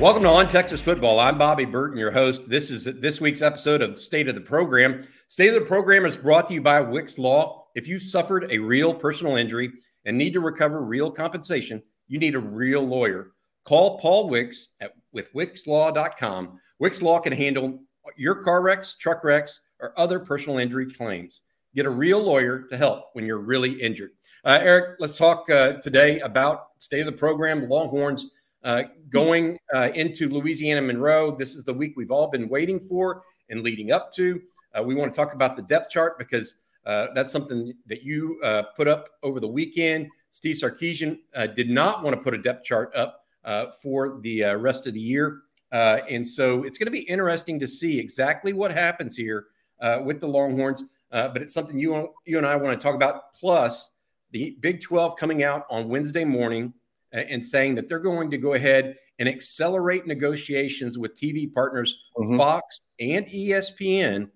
[0.00, 1.20] Welcome to On Texas Football.
[1.20, 2.48] I'm Bobby Burton, your host.
[2.48, 5.06] This is this week's episode of State of the Program.
[5.28, 7.66] State of the Program is brought to you by Wickes Law.
[7.74, 9.70] If you suffered a real personal injury
[10.06, 13.32] and need to recover real compensation, you need a real lawyer.
[13.66, 16.58] Call Paul Wickes at with wickeslaw.com.
[16.82, 17.80] Wickes Law can handle
[18.16, 21.42] your car wrecks, truck wrecks, or other personal injury claims.
[21.74, 24.12] Get a real lawyer to help when you're really injured.
[24.46, 27.68] Uh, Eric, let's talk uh, today about state of the program.
[27.68, 28.30] Longhorns
[28.62, 31.34] uh, going uh, into Louisiana Monroe.
[31.36, 34.40] This is the week we've all been waiting for and leading up to.
[34.78, 36.54] Uh, we want to talk about the depth chart because
[36.86, 40.08] uh, that's something that you uh, put up over the weekend.
[40.30, 43.24] Steve Sarkisian uh, did not want to put a depth chart up
[43.82, 45.42] for the rest of the year.
[45.72, 49.46] and so it's going to be interesting to see exactly what happens here
[50.04, 50.84] with the Longhorns.
[51.10, 53.32] but it's something you, you and I want to talk about.
[53.32, 53.92] Plus,
[54.32, 56.72] the Big 12 coming out on Wednesday morning
[57.12, 62.36] and saying that they're going to go ahead and accelerate negotiations with TV partners mm-hmm.
[62.36, 64.30] Fox and ESPN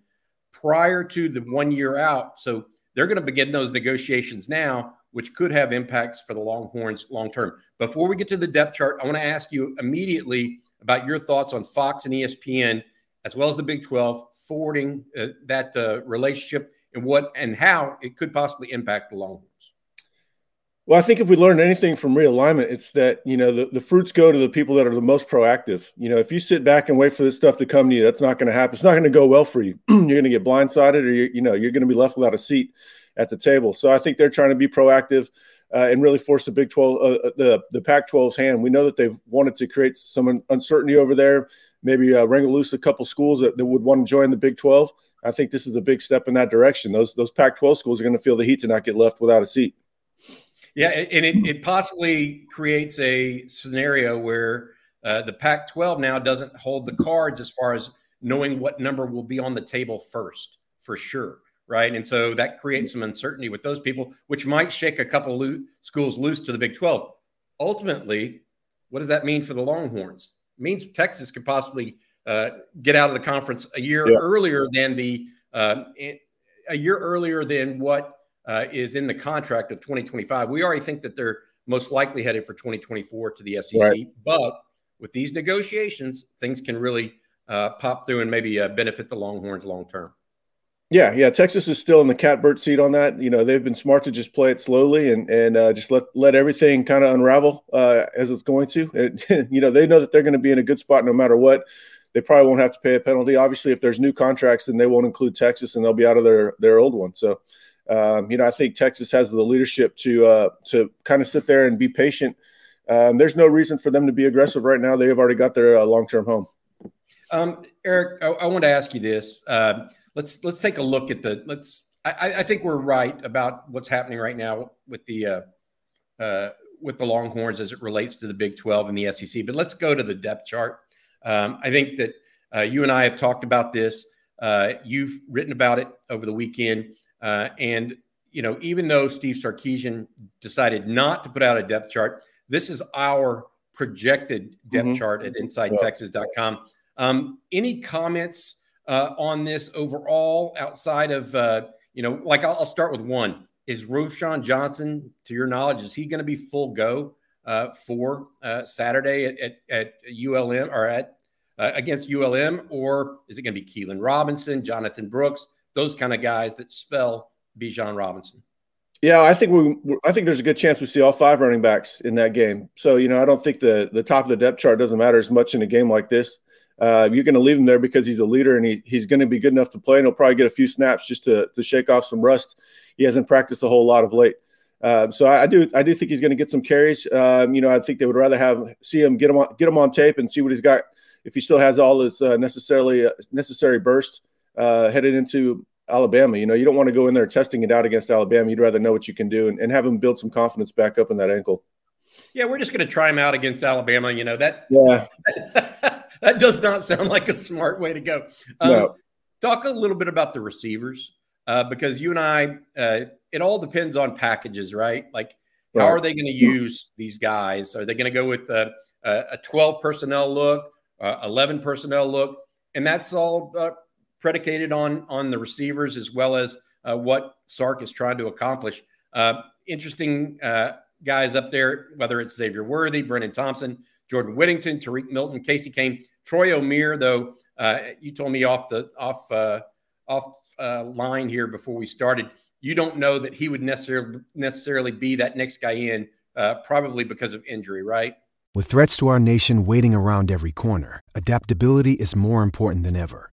[0.52, 2.38] prior to the one year out.
[2.38, 7.06] So they're going to begin those negotiations now, which could have impacts for the Longhorns
[7.10, 7.58] long term.
[7.78, 11.18] Before we get to the depth chart, I want to ask you immediately about your
[11.18, 12.82] thoughts on Fox and ESPN,
[13.24, 17.96] as well as the Big 12, forwarding uh, that uh, relationship and what and how
[18.02, 19.48] it could possibly impact the Longhorns.
[20.86, 23.80] Well, I think if we learn anything from realignment, it's that you know the, the
[23.80, 25.90] fruits go to the people that are the most proactive.
[25.96, 28.04] You know, if you sit back and wait for this stuff to come to you,
[28.04, 28.74] that's not going to happen.
[28.74, 29.78] It's not going to go well for you.
[29.88, 32.38] you're going to get blindsided, or you know you're going to be left without a
[32.38, 32.74] seat
[33.16, 33.72] at the table.
[33.72, 35.30] So I think they're trying to be proactive
[35.74, 38.62] uh, and really force the Big Twelve, uh, uh the the Pac-12's hand.
[38.62, 41.48] We know that they've wanted to create some uncertainty over there.
[41.82, 44.58] Maybe uh, wrangle loose a couple schools that, that would want to join the Big
[44.58, 44.90] Twelve.
[45.24, 46.92] I think this is a big step in that direction.
[46.92, 49.42] Those those Pac-12 schools are going to feel the heat to not get left without
[49.42, 49.74] a seat.
[50.74, 54.70] Yeah, and it, it possibly creates a scenario where
[55.04, 59.06] uh, the Pac 12 now doesn't hold the cards as far as knowing what number
[59.06, 61.38] will be on the table first, for sure.
[61.66, 61.94] Right.
[61.94, 65.62] And so that creates some uncertainty with those people, which might shake a couple lo-
[65.80, 67.10] schools loose to the Big 12.
[67.58, 68.42] Ultimately,
[68.90, 70.32] what does that mean for the Longhorns?
[70.58, 71.96] It means Texas could possibly
[72.26, 72.50] uh,
[72.82, 74.18] get out of the conference a year yeah.
[74.18, 75.84] earlier than the uh,
[76.68, 78.12] a year earlier than what
[78.46, 80.48] uh, is in the contract of 2025.
[80.50, 84.06] We already think that they're most likely headed for 2024 to the SEC, right.
[84.24, 84.60] but
[85.00, 87.14] with these negotiations, things can really
[87.48, 90.12] uh, pop through and maybe uh, benefit the Longhorns long term.
[90.90, 91.30] Yeah, yeah.
[91.30, 93.18] Texas is still in the catbird seat on that.
[93.18, 96.04] You know, they've been smart to just play it slowly and and uh, just let
[96.14, 98.90] let everything kind of unravel uh, as it's going to.
[98.94, 101.12] And, you know, they know that they're going to be in a good spot no
[101.12, 101.64] matter what.
[102.12, 103.34] They probably won't have to pay a penalty.
[103.34, 106.22] Obviously, if there's new contracts, then they won't include Texas, and they'll be out of
[106.22, 107.14] their their old one.
[107.14, 107.40] So
[107.88, 111.46] um, you know, I think Texas has the leadership to uh, to kind of sit
[111.46, 112.36] there and be patient.
[112.88, 114.96] Um, there's no reason for them to be aggressive right now.
[114.96, 116.46] They have already got their uh, long term home.
[117.30, 119.40] Um, Eric, I, I, want to ask you this.
[119.46, 121.42] Uh, let's let's take a look at the.
[121.46, 121.86] Let's.
[122.04, 125.40] I, I, think we're right about what's happening right now with the uh,
[126.20, 126.50] uh,
[126.82, 129.46] with the Longhorns as it relates to the Big 12 and the SEC.
[129.46, 130.80] But let's go to the depth chart.
[131.24, 132.14] Um, I think that
[132.54, 134.04] uh, you and I have talked about this.
[134.84, 136.94] you've written about it over the weekend.
[137.24, 137.96] Uh, and
[138.30, 140.06] you know, even though Steve Sarkisian
[140.40, 144.98] decided not to put out a depth chart, this is our projected depth mm-hmm.
[144.98, 146.58] chart at InsideTexas.com.
[146.98, 152.66] Um, any comments uh, on this overall outside of uh, you know, like I'll, I'll,
[152.66, 156.74] start with one: Is Roschon Johnson, to your knowledge, is he going to be full
[156.74, 157.14] go
[157.46, 161.18] uh, for uh, Saturday at, at, at, ULM or at
[161.58, 165.48] uh, against ULM, or is it going to be Keilan Robinson, Jonathan Brooks?
[165.74, 168.42] Those kind of guys that spell Bijan Robinson.
[169.02, 169.96] Yeah, I think we.
[170.04, 172.70] I think there's a good chance we see all five running backs in that game.
[172.76, 175.18] So you know, I don't think the the top of the depth chart doesn't matter
[175.18, 176.38] as much in a game like this.
[176.78, 179.20] Uh, you're going to leave him there because he's a leader and he, he's going
[179.20, 179.98] to be good enough to play.
[179.98, 182.58] And he'll probably get a few snaps just to to shake off some rust.
[182.96, 184.36] He hasn't practiced a whole lot of late.
[184.80, 187.06] Uh, so I, I, do I do think he's going to get some carries.
[187.12, 189.68] Um, you know, I think they would rather have see him get him on, get
[189.68, 190.82] him on tape and see what he's got
[191.24, 194.22] if he still has all his uh, necessarily uh, necessary burst
[194.56, 196.38] uh, headed into Alabama.
[196.38, 198.50] You know, you don't want to go in there testing it out against Alabama.
[198.50, 200.98] You'd rather know what you can do and, and have him build some confidence back
[200.98, 201.62] up in that ankle.
[202.32, 204.10] Yeah, we're just going to try him out against Alabama.
[204.10, 204.66] You know that.
[204.70, 205.06] Yeah.
[206.20, 208.26] that does not sound like a smart way to go.
[208.60, 208.94] Um, no.
[209.40, 211.12] Talk a little bit about the receivers
[211.46, 215.06] uh, because you and I, uh, it all depends on packages, right?
[215.12, 215.36] Like,
[215.76, 215.90] how right.
[215.90, 217.74] are they going to use these guys?
[217.74, 218.72] Are they going to go with a,
[219.02, 222.38] a 12 personnel look, uh, 11 personnel look?
[222.76, 223.70] And that's all uh,
[224.24, 226.56] predicated on on the receivers as well as
[226.86, 228.82] uh, what Sark is trying to accomplish.
[229.12, 235.10] Uh, interesting uh, guys up there, whether it's Xavier Worthy, Brenen Thompson, Jordan Whittington, Tarique
[235.10, 236.98] Milton, Casey Cain, Troy Omeire.
[236.98, 239.60] Though uh, you told me off the off uh,
[240.08, 240.24] off
[240.58, 242.30] uh, line here before we started,
[242.62, 246.08] you don't know that he would necessarily necessarily be that next guy in,
[246.64, 248.16] probably because of injury, right?
[248.54, 253.33] With threats to our nation waiting around every corner, adaptability is more important than ever.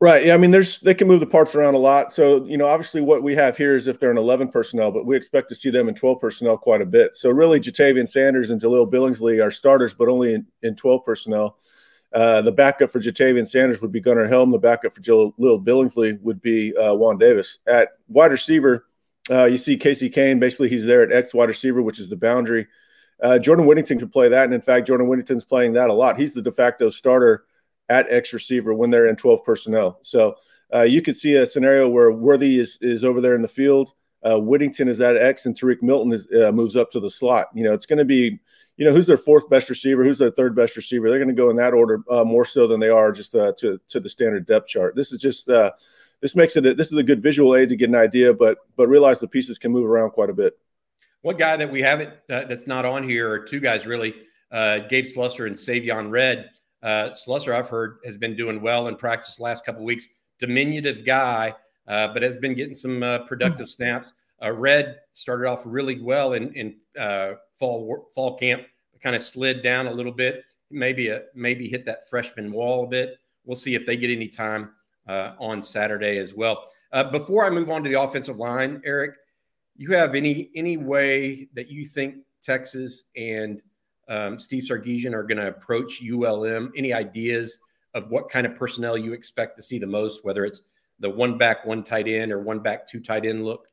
[0.00, 0.26] Right.
[0.26, 0.34] Yeah.
[0.34, 2.12] I mean, there's they can move the parts around a lot.
[2.12, 5.06] So, you know, obviously what we have here is if they're in 11 personnel, but
[5.06, 7.14] we expect to see them in 12 personnel quite a bit.
[7.14, 11.58] So, really, Ja'Tavion Sanders and Jahleel Billingsley are starters, but only in, in 12 personnel.
[12.12, 14.50] Uh, the backup for Ja'Tavion Sanders would be Gunnar Helm.
[14.50, 17.60] The backup for Jahleel Billingsley would be uh, Juan Davis.
[17.66, 18.86] At wide receiver,
[19.30, 20.38] uh, you see Casey Cain.
[20.38, 22.66] Basically, he's there at X wide receiver, which is the boundary.
[23.22, 24.44] Uh, Jordan Whittington can play that.
[24.44, 26.18] And in fact, Jordan Whittington's playing that a lot.
[26.18, 27.44] He's the de facto starter
[27.88, 29.98] at X receiver when they're in 12 personnel.
[30.02, 30.36] So
[30.72, 33.92] uh, you could see a scenario where Worthy is, is over there in the field.
[34.22, 37.48] Uh, Whittington is at X and Tarique Milton is, uh, moves up to the slot.
[37.54, 38.40] You know, it's going to be,
[38.76, 41.10] you know, who's their fourth best receiver, who's their third best receiver.
[41.10, 43.52] They're going to go in that order uh, more so than they are just uh,
[43.58, 44.96] to to the standard depth chart.
[44.96, 45.72] This is just uh,
[46.22, 48.58] this makes it a, this is a good visual aid to get an idea, but
[48.76, 50.58] but realize the pieces can move around quite a bit.
[51.20, 54.14] One guy that we haven't that's not on here, or two guys really,
[54.50, 56.50] Gabe Slusser and Savion Red.
[56.84, 60.06] Uh, Slusser, I've heard, has been doing well in practice last couple weeks.
[60.38, 61.54] Diminutive guy,
[61.88, 64.12] uh, but has been getting some uh, productive snaps.
[64.42, 66.76] Uh, Red started off really well in, in
[67.54, 68.64] fall fall camp,
[69.02, 72.86] kind of slid down a little bit, maybe a, maybe hit that freshman wall a
[72.86, 73.18] bit.
[73.46, 74.72] We'll see if they get any time
[75.08, 76.68] on Saturday as well.
[77.12, 79.14] before I move on to the offensive line, Eric,
[79.76, 83.62] you have any any way that you think Texas and
[84.08, 86.72] um, Steve Sarkisian are going to approach ULM?
[86.76, 87.58] Any ideas
[87.94, 90.62] of what kind of personnel you expect to see the most, whether it's
[91.00, 93.68] the one back, one tight end, or one back, two tight end look?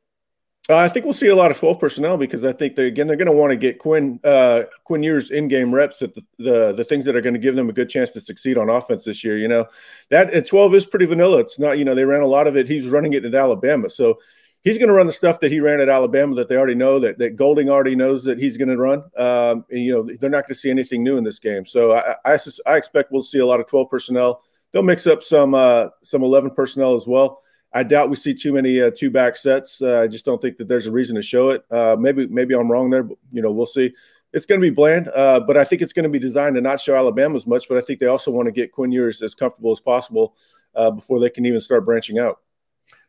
[0.68, 3.08] Uh, I think we'll see a lot of 12 personnel because I think they again
[3.08, 6.22] they're going to want to get Quinn uh, Quinn Ewers in game reps at the,
[6.38, 8.70] the, the things that are going to give them a good chance to succeed on
[8.70, 9.36] offense this year.
[9.36, 9.66] You know
[10.10, 11.38] that at 12 is pretty vanilla.
[11.38, 12.68] It's not you know they ran a lot of it.
[12.68, 14.20] He's running it at Alabama, so
[14.62, 16.98] he's going to run the stuff that he ran at Alabama that they already know
[17.00, 19.00] that that Golding already knows that he's going to run.
[19.16, 21.66] Um, and, you know, they're not going to see anything new in this game.
[21.66, 24.42] So I, I, I, expect we'll see a lot of 12 personnel.
[24.72, 27.42] They'll mix up some uh, some 11 personnel as well.
[27.74, 29.80] I doubt we see too many uh, two back sets.
[29.80, 31.64] Uh, I just don't think that there's a reason to show it.
[31.70, 33.94] Uh, maybe maybe I'm wrong there, but you know we'll see.
[34.32, 36.62] It's going to be bland, uh, but I think it's going to be designed to
[36.62, 37.68] not show Alabama as much.
[37.68, 40.34] But I think they also want to get Quinn Ewers as comfortable as possible
[40.74, 42.40] uh, before they can even start branching out.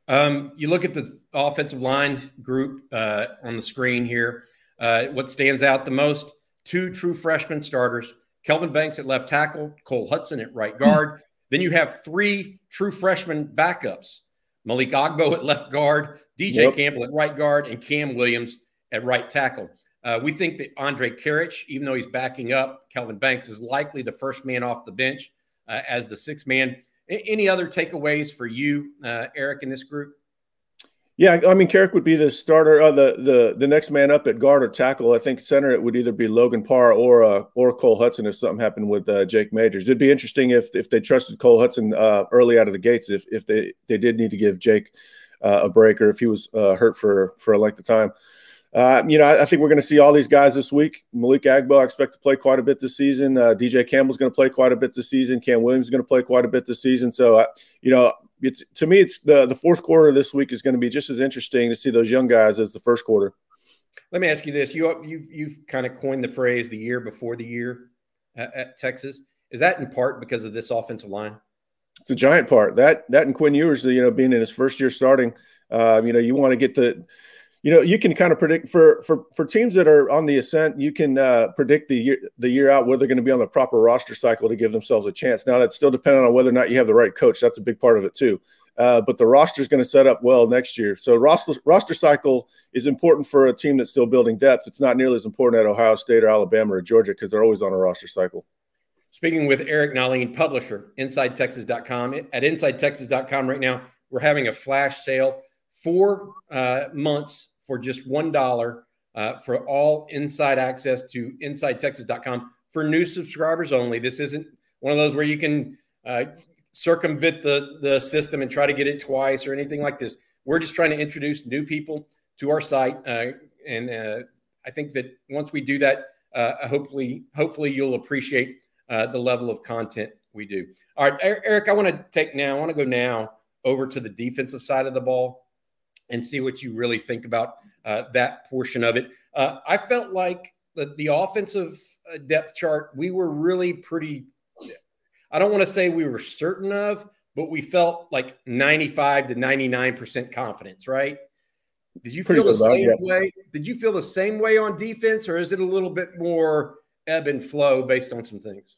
[0.07, 4.45] Um, you look at the offensive line group uh, on the screen here.
[4.79, 6.31] Uh, what stands out the most?
[6.65, 8.13] Two true freshman starters:
[8.45, 11.09] Kelvin Banks at left tackle, Cole Hudson at right guard.
[11.09, 11.17] Hmm.
[11.51, 14.19] Then you have three true freshman backups:
[14.65, 16.75] Malik Agbo at left guard, DJ yep.
[16.75, 18.57] Campbell at right guard, and Cam Williams
[18.91, 19.69] at right tackle.
[20.03, 24.01] Uh, we think that Andre Karic, even though he's backing up Kelvin Banks, is likely
[24.01, 25.31] the first man off the bench
[25.67, 26.75] uh, as the sixth man.
[27.09, 30.15] Any other takeaways for you, uh, Eric, in this group?
[31.15, 34.25] Yeah, I mean, Karic would be the starter, uh, the the the next man up
[34.25, 35.13] at guard or tackle.
[35.13, 38.35] I think center it would either be Logan Parr or uh, or Cole Hudson if
[38.35, 39.83] something happened with uh, Jake Majors.
[39.83, 43.11] It'd be interesting if if they trusted Cole Hudson uh, early out of the gates.
[43.11, 44.91] If if they they did need to give Jake
[45.43, 48.11] uh, a break or if he was uh, hurt for for a length of time.
[48.73, 51.03] Uh, you know, I, I, think we're going to see all these guys this week.
[51.13, 53.37] Malik Agbo, I expect to play quite a bit this season.
[53.37, 55.39] Uh, DJ Campbell's going to play quite a bit this season.
[55.39, 57.11] Cam Williams is going to play quite a bit this season.
[57.11, 57.45] So, uh,
[57.81, 58.11] you know,
[58.41, 61.09] it's to me, it's the the fourth quarter this week is going to be just
[61.11, 63.33] as interesting to see those young guys as the first quarter.
[64.11, 66.99] Let me ask you this: you you've you've kind of coined the phrase "the year
[66.99, 67.91] before the year"
[68.35, 69.21] at, at Texas.
[69.51, 71.37] Is that in part because of this offensive line?
[72.01, 72.75] It's a giant part.
[72.75, 75.33] That that and Quinn Ewers, you know, being in his first year starting,
[75.71, 77.05] uh, you know, you want to get the
[77.63, 80.37] you know you can kind of predict for for for teams that are on the
[80.37, 83.31] ascent you can uh, predict the year the year out where they're going to be
[83.31, 85.47] on the proper roster cycle to give themselves a chance.
[85.47, 87.39] Now that's still dependent on whether or not you have the right coach.
[87.39, 88.39] That's a big part of it too.
[88.77, 90.95] Uh, but the roster is going to set up well next year.
[90.95, 94.67] So roster roster cycle is important for a team that's still building depth.
[94.67, 97.61] It's not nearly as important at ohio state or alabama or georgia because they're always
[97.61, 98.45] on a roster cycle.
[99.11, 105.41] Speaking with eric nahlin publisher insidetexas.com at insidetexas.com right now we're having a flash sale.
[105.75, 108.81] Four uh, months for just $1
[109.15, 113.99] uh, for all inside access to insidetexas.com for new subscribers only.
[113.99, 114.47] This isn't
[114.79, 116.25] one of those where you can uh,
[116.71, 120.17] circumvent the the system and try to get it twice or anything like this.
[120.45, 123.27] We're just trying to introduce new people to our site, uh,
[123.67, 124.19] and uh,
[124.65, 128.57] I think that once we do that, uh, hopefully, hopefully you'll appreciate
[128.89, 130.67] uh, the level of content we do.
[130.97, 132.57] All right, Eric, I want to take now.
[132.57, 135.45] I want to go now over to the defensive side of the ball
[136.09, 137.55] and see what you really think about
[137.85, 139.11] uh, that portion of it.
[139.33, 141.79] Uh, I felt like the, the offensive
[142.27, 144.25] depth chart we were really pretty
[145.33, 149.35] I don't want to say we were certain of, but we felt like 95 to
[149.35, 151.17] 99% confidence, right?
[152.03, 152.93] Did you feel the same yeah.
[152.99, 153.31] way?
[153.51, 156.75] Did you feel the same way on defense, or is it a little bit more
[157.07, 158.77] ebb and flow based on some things?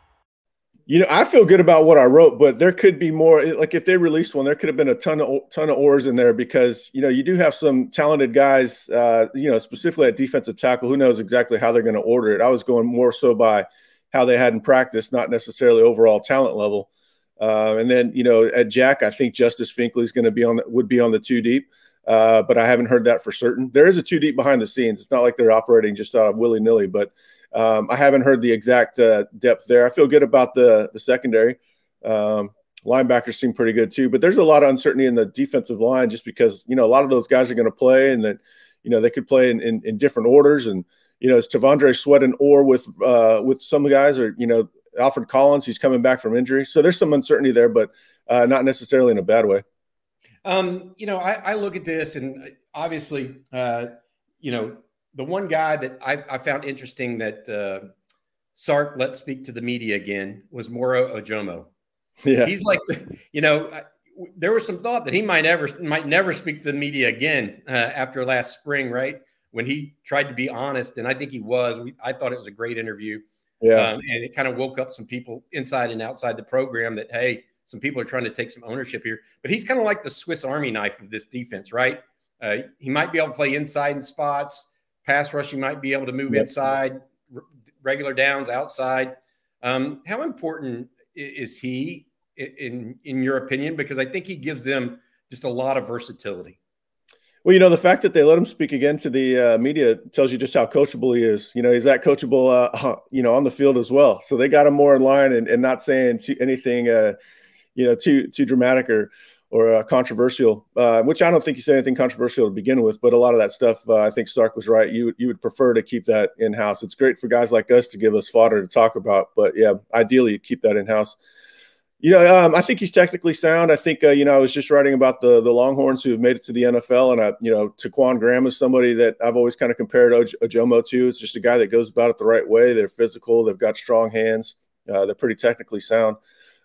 [0.91, 3.45] You know, I feel good about what I wrote, but there could be more.
[3.45, 6.05] Like if they released one, there could have been a ton of ton of oars
[6.05, 8.89] in there because you know you do have some talented guys.
[8.89, 12.33] Uh, you know, specifically at defensive tackle, who knows exactly how they're going to order
[12.33, 12.41] it.
[12.41, 13.65] I was going more so by
[14.11, 16.89] how they had in practice, not necessarily overall talent level.
[17.39, 20.43] Uh, and then you know at Jack, I think Justice Finkley is going to be
[20.43, 21.71] on would be on the two deep,
[22.05, 23.71] uh, but I haven't heard that for certain.
[23.71, 24.99] There is a two deep behind the scenes.
[24.99, 27.13] It's not like they're operating just out of willy nilly, but
[27.53, 29.85] um, I haven't heard the exact uh, depth there.
[29.85, 31.57] I feel good about the the secondary.
[32.03, 32.51] Um,
[32.85, 36.09] linebackers seem pretty good too, but there's a lot of uncertainty in the defensive line
[36.09, 38.37] just because you know a lot of those guys are going to play, and that
[38.83, 40.67] you know they could play in, in, in different orders.
[40.67, 40.85] And
[41.19, 44.69] you know, is T'Vondre Sweat an or with uh, with some guys, or you know,
[44.99, 47.91] Alfred Collins, he's coming back from injury, so there's some uncertainty there, but
[48.27, 49.63] uh, not necessarily in a bad way.
[50.43, 53.87] Um, you know, I, I look at this, and obviously, uh,
[54.39, 54.77] you know,
[55.15, 57.87] the one guy that I, I found interesting that uh,
[58.55, 61.65] Sark let speak to the media again was Moro Ojomo.
[62.23, 62.79] Yeah, he's like,
[63.31, 63.71] you know,
[64.37, 67.61] there was some thought that he might never might never speak to the media again
[67.67, 69.21] uh, after last spring, right?
[69.51, 71.79] When he tried to be honest, and I think he was.
[71.79, 73.19] We, I thought it was a great interview.
[73.61, 76.95] Yeah, um, and it kind of woke up some people inside and outside the program
[76.95, 79.19] that hey, some people are trying to take some ownership here.
[79.41, 82.01] But he's kind of like the Swiss Army knife of this defense, right?
[82.41, 84.70] Uh, he might be able to play inside in spots
[85.11, 86.43] pass rush, you might be able to move yep.
[86.43, 87.01] inside,
[87.83, 89.17] regular downs outside.
[89.63, 93.75] Um, how important is he in in your opinion?
[93.75, 94.99] Because I think he gives them
[95.29, 96.59] just a lot of versatility.
[97.43, 99.95] Well, you know, the fact that they let him speak again to the uh, media
[100.13, 101.51] tells you just how coachable he is.
[101.55, 104.21] You know, he's that coachable, uh, you know, on the field as well.
[104.21, 107.13] So they got him more in line and, and not saying anything, uh,
[107.73, 109.11] you know, too too dramatic or
[109.51, 113.01] or uh, controversial, uh, which I don't think he said anything controversial to begin with.
[113.01, 114.89] But a lot of that stuff, uh, I think Sark was right.
[114.89, 116.83] You you would prefer to keep that in house.
[116.83, 119.73] It's great for guys like us to give us fodder to talk about, but yeah,
[119.93, 121.17] ideally keep that in house.
[121.99, 123.71] You know, um, I think he's technically sound.
[123.71, 126.21] I think uh, you know I was just writing about the the Longhorns who have
[126.21, 129.35] made it to the NFL, and I you know Ta'Quon Graham is somebody that I've
[129.35, 131.07] always kind of compared Ojomo to.
[131.09, 132.71] It's just a guy that goes about it the right way.
[132.73, 133.43] They're physical.
[133.43, 134.55] They've got strong hands.
[134.91, 136.15] Uh, they're pretty technically sound.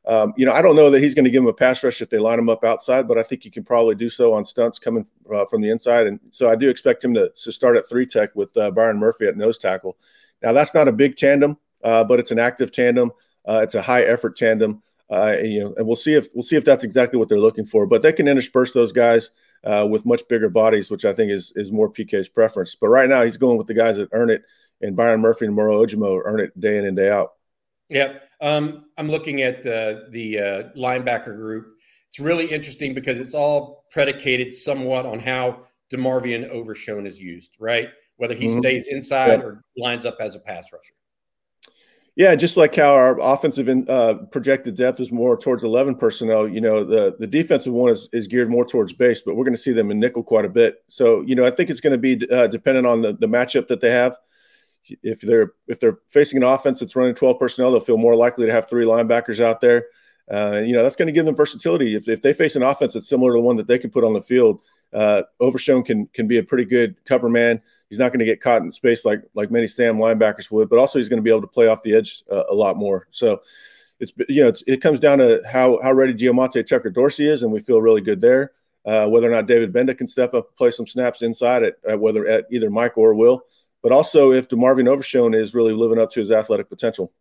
[0.06, 2.00] Um, you know, I don't know that he's going to give him a pass rush
[2.00, 4.44] if they line him up outside, but I think he can probably do so on
[4.44, 6.06] stunts coming uh, from the inside.
[6.06, 8.98] And so I do expect him to, to start at three tech with uh, Byron
[8.98, 9.96] Murphy at nose tackle.
[10.42, 13.10] Now, that's not a big tandem, uh, but it's an active tandem.
[13.48, 14.82] Uh, it's a high effort tandem.
[15.10, 17.38] Uh, and, you know, and we'll see if we'll see if that's exactly what they're
[17.38, 17.86] looking for.
[17.86, 19.30] But they can intersperse those guys
[19.64, 22.74] uh, with much bigger bodies, which I think is is more PK's preference.
[22.74, 24.42] But right now, he's going with the guys that earn it,
[24.80, 27.34] and Byron Murphy and Moro Ojomo earn it day in and day out.
[27.88, 31.66] Yeah, um, I'm looking at uh, the uh, linebacker group.
[32.08, 37.90] It's really interesting because it's all predicated somewhat on how DeMarvion Overshown is used, right?
[38.16, 38.60] Whether he mm-hmm.
[38.60, 40.94] stays inside or lines up as a pass rusher.
[42.16, 46.48] Yeah, just like how our offensive in, uh, projected depth is more towards 11 personnel,
[46.48, 49.54] you know, the, the defensive one is, is geared more towards base, but we're going
[49.54, 50.82] to see them in nickel quite a bit.
[50.88, 53.66] So, you know, I think it's going to be uh, dependent on the, the matchup
[53.66, 54.16] that they have
[55.02, 58.46] if they're if they're facing an offense that's running 12 personnel, they'll feel more likely
[58.46, 59.86] to have three linebackers out there.
[60.30, 61.94] Uh, you know, that's going to give them versatility.
[61.94, 64.02] If, if they face an offense that's similar to the one that they can put
[64.02, 64.60] on the field,
[64.92, 67.60] uh, Overshown can can be a pretty good cover man.
[67.88, 70.78] He's not going to get caught in space like like many Sam linebackers would, but
[70.78, 73.06] also he's going to be able to play off the edge uh, a lot more.
[73.10, 73.40] So
[74.00, 77.42] it's you know it's, it comes down to how how ready Diamante Tucker Dorsey is,
[77.42, 78.52] and we feel really good there.
[78.84, 81.98] Uh, whether or not David Gbenda can step up, play some snaps inside at, at
[81.98, 83.42] whether at either Mike or Will
[83.82, 87.12] but also if DeMarvion Overshown is really living up to his athletic potential.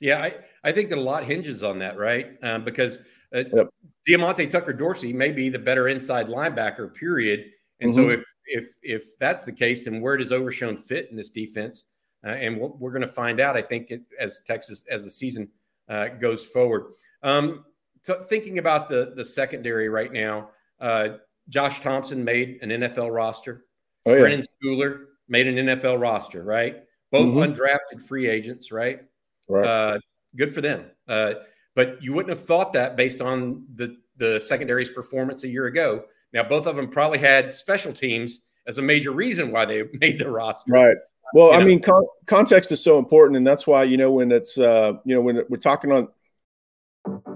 [0.00, 2.36] Yeah, I, I think that a lot hinges on that, right?
[2.42, 2.98] Um, because
[3.34, 3.68] uh, yep.
[4.06, 7.50] Diamante Tucker Dorsey may be the better inside linebacker, period.
[7.80, 8.02] And mm-hmm.
[8.02, 11.84] so if if if that's the case, then where does Overshown fit in this defense?
[12.24, 15.10] Uh, and we're, we're going to find out, I think, it, as Texas as the
[15.10, 15.48] season
[15.88, 16.92] uh, goes forward.
[17.22, 17.64] Um,
[18.28, 20.50] thinking about the the secondary right now,
[20.80, 21.10] uh,
[21.48, 23.66] Josh Thompson made an NFL roster.
[24.06, 24.20] Oh, yeah.
[24.20, 26.82] Brenden Schooler made an NFL roster, right?
[27.10, 27.52] Both mm-hmm.
[27.52, 29.00] undrafted free agents, right?
[29.48, 29.66] Right.
[29.66, 29.98] Uh,
[30.36, 30.84] good for them.
[31.08, 31.34] Uh,
[31.74, 36.04] but you wouldn't have thought that based on the the secondary's performance a year ago.
[36.32, 40.18] Now, both of them probably had special teams as a major reason why they made
[40.18, 40.72] the roster.
[40.72, 40.96] Right.
[41.34, 41.66] Well, you I know.
[41.66, 45.14] mean, con- context is so important, and that's why you know when it's uh, you
[45.14, 46.08] know when we're talking on.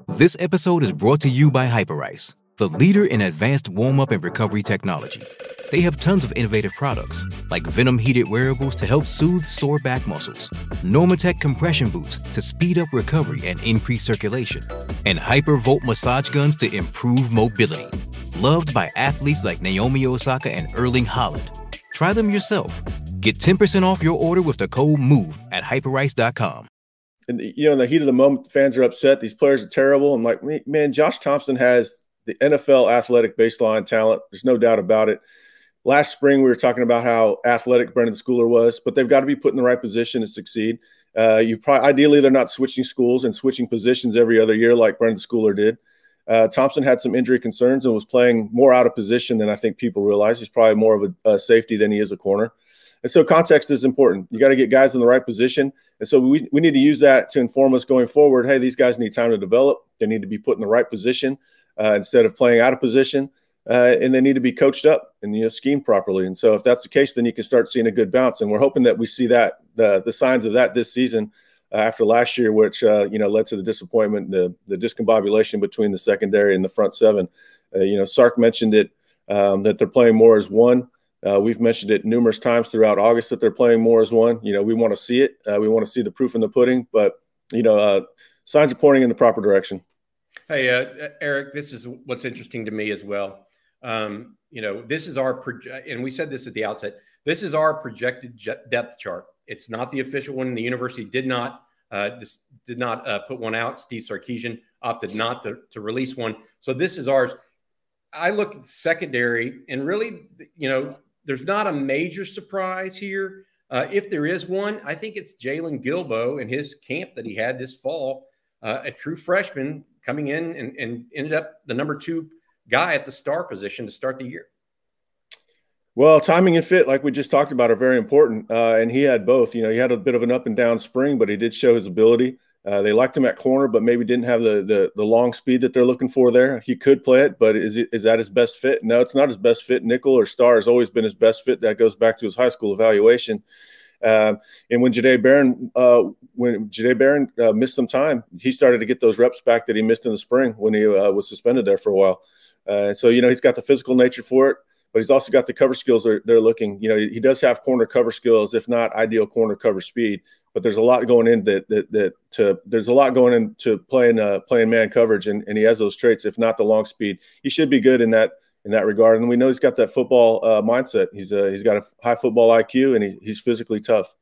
[0.09, 4.23] This episode is brought to you by Hyperice, the leader in advanced warm up and
[4.23, 5.23] recovery technology.
[5.71, 10.07] They have tons of innovative products, like Venom heated wearables to help soothe sore back
[10.07, 10.50] muscles,
[10.85, 14.62] Normatec compression boots to speed up recovery and increase circulation,
[15.07, 17.88] and Hypervolt massage guns to improve mobility.
[18.38, 21.49] Loved by athletes like Naomi Osaka and Erling Haaland.
[21.95, 22.83] Try them yourself.
[23.21, 26.69] Get 10% off your order with the code MOVE at hyperice.com.
[27.26, 29.21] And, you know, in the heat of the moment, fans are upset.
[29.21, 30.12] These players are terrible.
[30.12, 32.07] I'm like, man, Josh Thompson has
[32.38, 34.22] the NFL athletic baseline talent.
[34.30, 35.20] There's no doubt about it
[35.84, 39.26] last spring we were talking about how athletic Brenden Schooler was, but they've got to
[39.26, 40.78] be put in the right position to succeed.
[41.16, 44.99] Uh, you probably ideally they're not switching schools and switching positions every other year like
[44.99, 45.76] Brenden Schooler did.
[46.28, 49.56] Uh, Thompson had some injury concerns and was playing more out of position than I
[49.56, 50.38] think people realize.
[50.38, 52.52] He's probably more of a, a safety than he is a corner.
[53.02, 54.28] And so context is important.
[54.30, 55.72] You got to get guys in the right position.
[55.99, 58.46] And so we, we need to use that to inform us going forward.
[58.46, 59.78] Hey, these guys need time to develop.
[59.99, 61.38] They need to be put in the right position
[61.80, 63.30] uh, instead of playing out of position
[63.68, 66.26] uh, and they need to be coached up and you know schemed properly.
[66.26, 68.40] And so if that's the case, then you can start seeing a good bounce.
[68.40, 71.30] And we're hoping that we see that the the signs of that this season
[71.72, 75.60] uh, after last year, which uh, you know led to the disappointment, the the discombobulation
[75.60, 77.28] between the secondary and the front seven.
[77.74, 78.90] Uh, you know, Sark mentioned it
[79.28, 80.88] um, that they're playing more as one.
[81.24, 84.40] Uh, we've mentioned it numerous times throughout August that they're playing more as one.
[84.42, 85.37] You know, we want to see it.
[85.46, 87.20] Uh, we want to see the proof in the pudding, but
[87.52, 88.07] you know,
[88.46, 89.83] signs are pointing in the proper direction.
[90.50, 90.68] Hey,
[91.20, 93.46] Eric, this is what's interesting to me as well
[93.82, 96.96] um, you know, this is our proje- and we said this at the outset.
[97.24, 99.26] This is our projected depth chart.
[99.46, 100.54] It's not the official one.
[100.54, 102.10] The university did not uh,
[102.66, 103.80] did not uh, put one out.
[103.80, 106.36] Steve Sarkisian opted not to, to release one.
[106.60, 107.32] So this is ours.
[108.12, 113.44] I look at secondary, and really, you know, there's not a major surprise here.
[113.70, 117.36] Uh, if there is one, I think it's Jaylon Guilbeau and his camp that he
[117.36, 118.26] had this fall,
[118.62, 122.30] uh, a true freshman coming in and, and ended up the number two
[122.68, 124.46] guy at the star position to start the year?
[125.94, 128.50] Well, timing and fit, like we just talked about, are very important.
[128.50, 129.54] Uh, and he had both.
[129.54, 131.52] You know, he had a bit of an up and down spring, but he did
[131.52, 132.38] show his ability.
[132.64, 135.62] Uh, they liked him at corner, but maybe didn't have the, the, the long speed
[135.62, 136.60] that they're looking for there.
[136.60, 138.84] He could play it, but is is that his best fit?
[138.84, 139.82] No, it's not his best fit.
[139.82, 141.62] Nickel or star has always been his best fit.
[141.62, 143.42] That goes back to his high school evaluation.
[144.02, 144.34] Uh,
[144.70, 148.86] and when Jahdae Barron, uh, when Jahdae Barron uh, missed some time, he started to
[148.86, 151.64] get those reps back that he missed in the spring when he uh, was suspended
[151.64, 152.22] there for a while.
[152.66, 154.56] Uh, so you know he's got the physical nature for it,
[154.92, 156.04] but he's also got the cover skills.
[156.04, 156.80] They're, they're looking.
[156.82, 160.22] You know he does have corner cover skills, if not ideal corner cover speed.
[160.52, 163.78] But there's a lot going in that that, that to there's a lot going into
[163.78, 166.24] playing uh, playing man coverage, and, and he has those traits.
[166.24, 168.32] If not the long speed, he should be good in that
[168.64, 169.18] in that regard.
[169.18, 171.09] And we know he's got that football uh, mindset.
[171.12, 174.14] He's uh, he's got a high football IQ, and he, he's physically tough.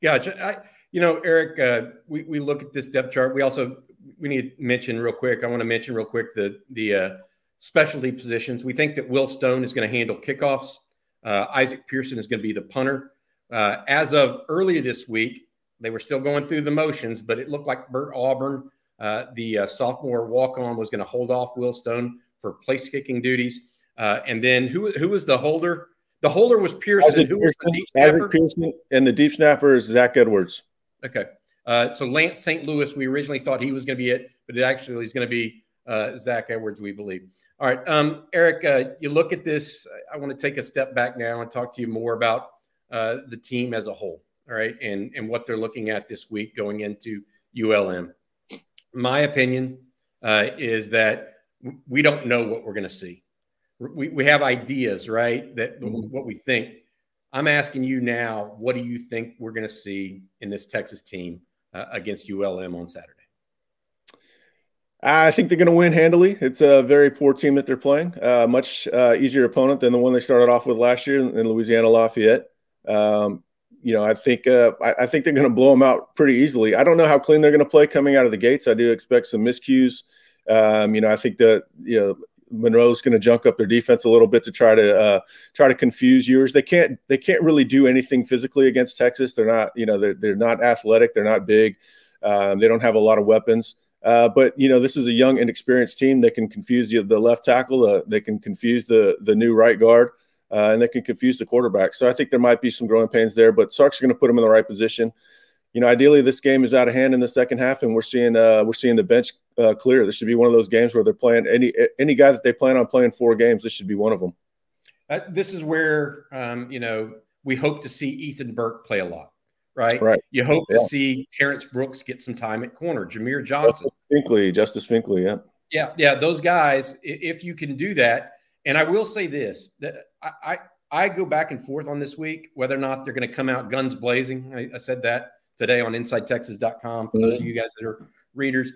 [0.00, 0.56] Yeah, I,
[0.92, 3.34] you know, Eric, uh, we we look at this depth chart.
[3.34, 3.78] We also
[4.18, 5.44] we need to mention real quick.
[5.44, 7.10] I want to mention real quick the the uh,
[7.58, 8.64] specialty positions.
[8.64, 10.76] We think that Will Stone is going to handle kickoffs.
[11.24, 13.12] Uh, Isaac Pearson is going to be the punter.
[13.50, 15.48] Uh, as of earlier this week,
[15.80, 18.70] they were still going through the motions, but it looked like Bert Auburn,
[19.34, 23.62] the sophomore walk on, was going to hold off Will Stone for place kicking duties.
[23.96, 25.88] Uh, and then who who was the holder?
[26.20, 27.10] The holder was Pearson.
[27.10, 30.62] Isaac who was the deep Isaac Pearson, and the deep snapper is Zach Edwards.
[31.04, 31.24] Okay.
[31.64, 32.64] Uh, so Lance St.
[32.64, 35.26] Louis, we originally thought he was going to be it, but it actually is going
[35.26, 37.22] to be uh, Zach Edwards, we believe.
[37.58, 39.86] All right, um, Eric, uh, you look at this.
[40.12, 42.48] I want to take a step back now and talk to you more about
[42.90, 44.22] uh, the team as a whole.
[44.50, 47.22] All right, and and what they're looking at this week going into
[47.58, 48.12] ULM.
[48.92, 49.78] My opinion
[50.22, 51.33] uh, is that
[51.88, 53.22] we don't know what we're going to see.
[53.78, 55.54] We, we have ideas, right?
[55.56, 56.10] That mm-hmm.
[56.10, 56.74] what we think.
[57.32, 61.02] I'm asking you now, what do you think we're going to see in this Texas
[61.02, 61.40] team
[61.72, 63.10] uh, against ULM on Saturday?
[65.02, 66.38] I think they're going to win handily.
[66.40, 68.14] It's a very poor team that they're playing.
[68.22, 71.46] Uh, much uh, easier opponent than the one they started off with last year in
[71.46, 72.46] Louisiana Lafayette.
[72.88, 73.42] Um,
[73.82, 76.34] you know, I think uh, I, I, think they're going to blow them out pretty
[76.34, 76.74] easily.
[76.74, 78.66] I don't know how clean they're going to play coming out of the gates.
[78.66, 80.04] I do expect some miscues.
[80.48, 82.16] Um, you know, I think that you know
[82.50, 85.20] Monroe's going to junk up their defense a little bit to try to uh,
[85.54, 86.52] try to confuse yours.
[86.52, 89.34] They can't they can't really do anything physically against Texas.
[89.34, 91.14] They're not you know they're, they're not athletic.
[91.14, 91.76] They're not big.
[92.22, 93.76] Um, they don't have a lot of weapons.
[94.02, 96.20] Uh, but you know this is a young inexperienced team.
[96.20, 97.86] They can confuse the, the left tackle.
[97.86, 100.10] Uh, they can confuse the the new right guard,
[100.50, 101.94] uh, and they can confuse the quarterback.
[101.94, 103.52] So I think there might be some growing pains there.
[103.52, 105.12] But Sark's going to put them in the right position
[105.74, 108.00] you know, ideally this game is out of hand in the second half, and we're
[108.00, 110.06] seeing uh, we're seeing the bench uh, clear.
[110.06, 112.52] This should be one of those games where they're playing any any guy that they
[112.52, 113.62] plan on playing four games.
[113.62, 114.34] This should be one of them.
[115.08, 117.14] Uh, this is where um, you know
[117.44, 119.32] we hope to see Ethan Burke play a lot,
[119.74, 120.00] right?
[120.00, 120.20] Right.
[120.30, 120.78] You hope yeah.
[120.78, 123.06] to see Terrence Brooks get some time at corner.
[123.06, 125.36] Jameer Johnson, Justice Finkley, Justice Finkley, yeah,
[125.70, 126.14] yeah, yeah.
[126.14, 128.32] Those guys, if you can do that,
[128.64, 130.58] and I will say this, that I, I
[130.90, 133.48] I go back and forth on this week whether or not they're going to come
[133.48, 134.52] out guns blazing.
[134.54, 137.28] I, I said that today on InsideTexas.com for mm-hmm.
[137.28, 138.72] those of you guys that are readers.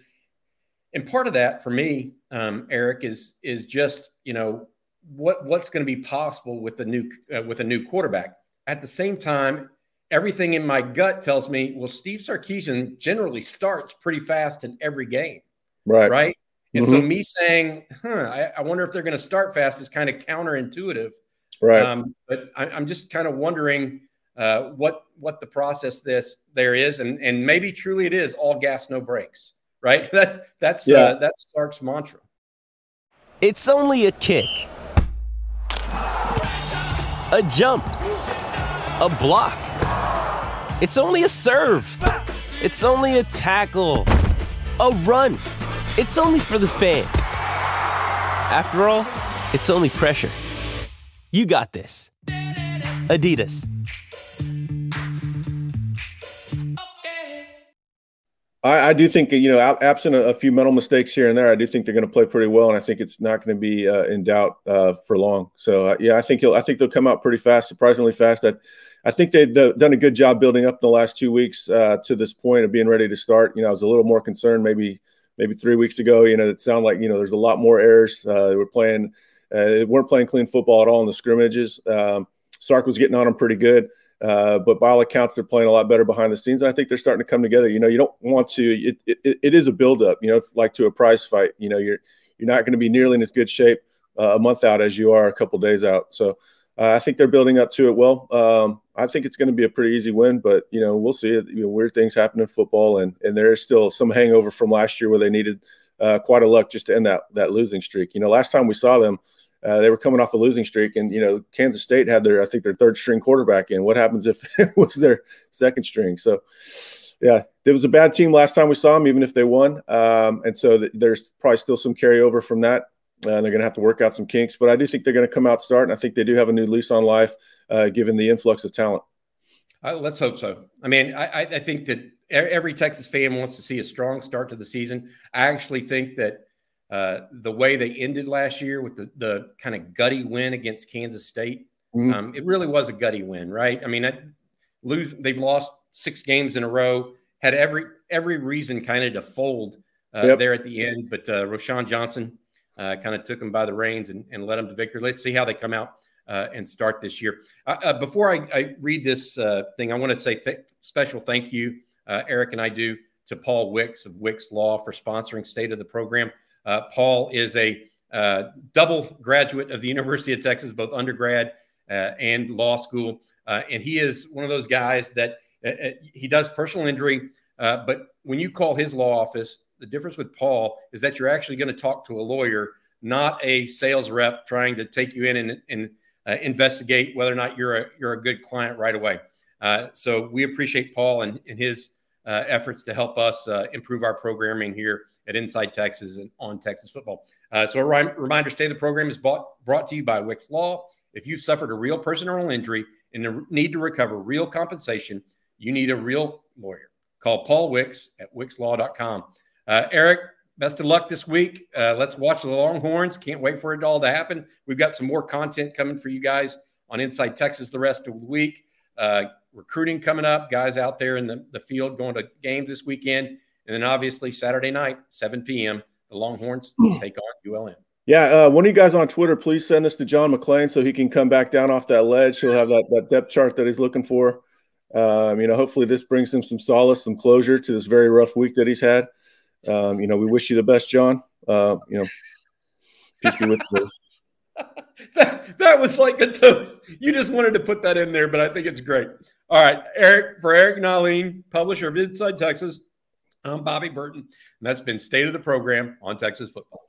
[0.95, 4.69] And part of that for me, um, Eric, is is just you know
[5.15, 8.37] what what's going to be possible with the new uh, with a new quarterback.
[8.67, 9.71] At the same time,
[10.11, 15.07] everything in my gut tells me, well, Steve Sarkisian generally starts pretty fast in every
[15.07, 15.41] game,
[15.87, 16.11] right?
[16.11, 16.37] Right.
[16.75, 16.95] And mm-hmm.
[16.97, 20.11] so me saying, huh, I, I wonder if they're going to start fast is kind
[20.11, 21.13] of counterintuitive.
[21.63, 21.83] Right.
[21.83, 24.03] Um, but I, I'm just kind of wondering
[24.37, 28.59] uh, what what the process this there is, and and maybe truly it is all
[28.59, 30.09] gas no brakes, right?
[30.13, 30.99] That that's uh, yeah.
[30.99, 32.21] uh, that's Sark's mantra.
[33.41, 34.47] It's only a kick,
[37.31, 39.57] a jump, a block.
[40.83, 41.87] It's only a serve.
[42.61, 44.05] It's only a tackle,
[44.81, 45.35] a run.
[45.97, 47.07] It's only for the fans.
[48.51, 49.07] After all,
[49.53, 50.31] it's only pressure.
[51.31, 52.11] You got this.
[53.09, 53.78] Adidas.
[58.69, 61.51] I, I, do think you know, absent a, a, few mental mistakes here and there,
[61.51, 63.57] I do think they're going to play pretty well, and I think it's not going
[63.57, 65.51] to be uh, in doubt uh, for long.
[65.55, 68.43] So uh, yeah, I think he'll, I think they'll come out pretty fast, surprisingly fast.
[68.43, 68.61] That
[69.05, 71.99] I think they've done a good job building up in the last two weeks uh,
[72.05, 73.57] to this point of being ready to start.
[73.57, 75.01] You know, I was a little more concerned maybe
[75.39, 76.25] maybe three weeks ago.
[76.25, 78.27] You know, it sounded like you know there's a lot more errors.
[78.27, 79.13] Uh, they were playing,
[79.55, 81.81] uh, they weren't playing clean football at all in the scrimmages.
[81.87, 82.27] Um,
[82.59, 83.89] Sark was getting on them pretty good.
[84.21, 86.63] Uh, but by all accounts, they're playing a lot better behind the scenes.
[86.63, 87.69] And I think they're starting to come together.
[87.69, 88.63] You know, you don't want to.
[88.63, 90.19] It, it, it is a buildup.
[90.23, 91.53] You know, like to a prize fight.
[91.59, 91.99] You know, you're
[92.39, 93.81] you're not going to be nearly in as good shape
[94.19, 96.07] uh, a month out as you are a couple days out.
[96.11, 96.39] So
[96.79, 98.29] uh, I think they're building up to it well.
[98.33, 101.13] Um, I think it's going to be a pretty easy win, but you know, we'll
[101.13, 101.29] see.
[101.29, 104.71] You know, weird things happen in football, and and there is still some hangover from
[104.71, 105.61] last year where they needed
[106.01, 108.15] uh, quite a luck just to end that that losing streak.
[108.15, 109.19] You know, last time we saw them
[109.65, 112.43] uh, they were coming off a losing streak, and you know Kansas State had their
[112.43, 113.83] I think their third string quarterback in.
[113.83, 116.17] What happens if it was their second string?
[116.17, 116.43] So,
[117.21, 119.83] yeah, it was a bad team last time we saw them, even if they won.
[119.89, 122.85] Um, and so th- there's probably still some carryover from that.
[123.27, 125.13] Uh, they're going to have to work out some kinks, but I do think they're
[125.13, 127.03] going to come out start, and I think they do have a new lease on
[127.03, 127.35] life,
[127.69, 129.03] uh, given the influx of talent.
[129.83, 130.67] Uh, let's hope so.
[130.85, 134.49] I mean, I, I think that every Texas fan wants to see a strong start
[134.51, 135.11] to the season.
[135.35, 136.48] I actually think that
[136.91, 140.91] uh, the way they ended last year with the, the kind of gutty win against
[140.91, 142.13] Kansas State, mm-hmm.
[142.13, 143.83] um, it really was a gutty win, right?
[143.85, 144.23] I mean, that,
[144.83, 149.23] lose they've lost six games in a row, had every every reason kind of to
[149.23, 149.77] fold
[150.15, 150.39] uh, yep.
[150.39, 152.39] there at the end, but uh, Roschon Johnson
[152.79, 155.01] uh, kind of took them by the reins and, and led them to victory.
[155.01, 155.95] Let's see how they come out
[156.27, 157.41] uh, and start this year.
[157.67, 159.35] Uh, uh, before I, I, read this
[159.77, 162.97] thing, I want to say th- special thank you, Eric and I do,
[163.27, 166.31] to Paul Wickes of Wickes Law for sponsoring State of the Program.
[166.69, 168.43] Uh, Paul is a uh,
[168.75, 171.55] double graduate of the University of Texas, both undergrad
[171.91, 173.23] uh, and law school.
[173.47, 177.31] Uh, and he is one of those guys that uh, uh, he does personal injury.
[177.57, 181.57] but when you call his law office, the difference with Paul is that you're actually
[181.57, 185.39] going to talk to a lawyer, not a sales rep trying to take you in
[185.39, 185.91] and, and
[186.43, 189.19] investigate whether or not you're a, you're a good client right away.
[189.95, 191.93] so we appreciate Paul and, and his
[192.29, 197.25] efforts to help us improve our programming here at Inside Texas and on Texas football.
[197.53, 200.87] Uh, so a reminder: stay the program is bought, brought to you by Wickes Law.
[201.15, 205.23] If you've suffered a real personal injury and need to recover real compensation,
[205.59, 206.91] you need a real lawyer.
[207.21, 209.25] Call Paul Wickes at wickeslaw.com.
[209.67, 210.21] Uh, Eric,
[210.59, 211.67] best of luck this week.
[211.77, 213.17] Uh, let's watch the Longhorns.
[213.17, 214.47] Can't wait for it all to happen.
[214.67, 216.59] We've got some more content coming for you guys
[216.91, 218.65] on Inside Texas the rest of the week
[219.59, 223.27] recruiting coming up, guys out there in the, the field going to games this weekend.
[223.67, 227.75] And then obviously Saturday night, 7 p.m., the Longhorns take on ULM.
[228.07, 230.81] Yeah, uh, one of you guys on Twitter, please send this to John McLean so
[230.81, 232.41] he can come back down off that ledge.
[232.41, 234.41] He'll have that, that depth chart that he's looking for.
[234.95, 238.35] Um, you know, hopefully this brings him some solace, some closure to this very rough
[238.35, 239.09] week that he's had.
[239.67, 241.23] Um, you know, we wish you the best, John.
[241.47, 242.07] Uh, you know,
[243.23, 243.91] peace be with you.
[245.15, 248.41] that, that was like a t- you just wanted to put that in there, but
[248.41, 249.09] I think it's great.
[249.51, 252.81] All right, Eric for Eric Nahlin, publisher of Inside Texas.
[253.45, 254.29] I'm Bobby Burton, and
[254.61, 256.88] that's been State of the Program on Texas Football.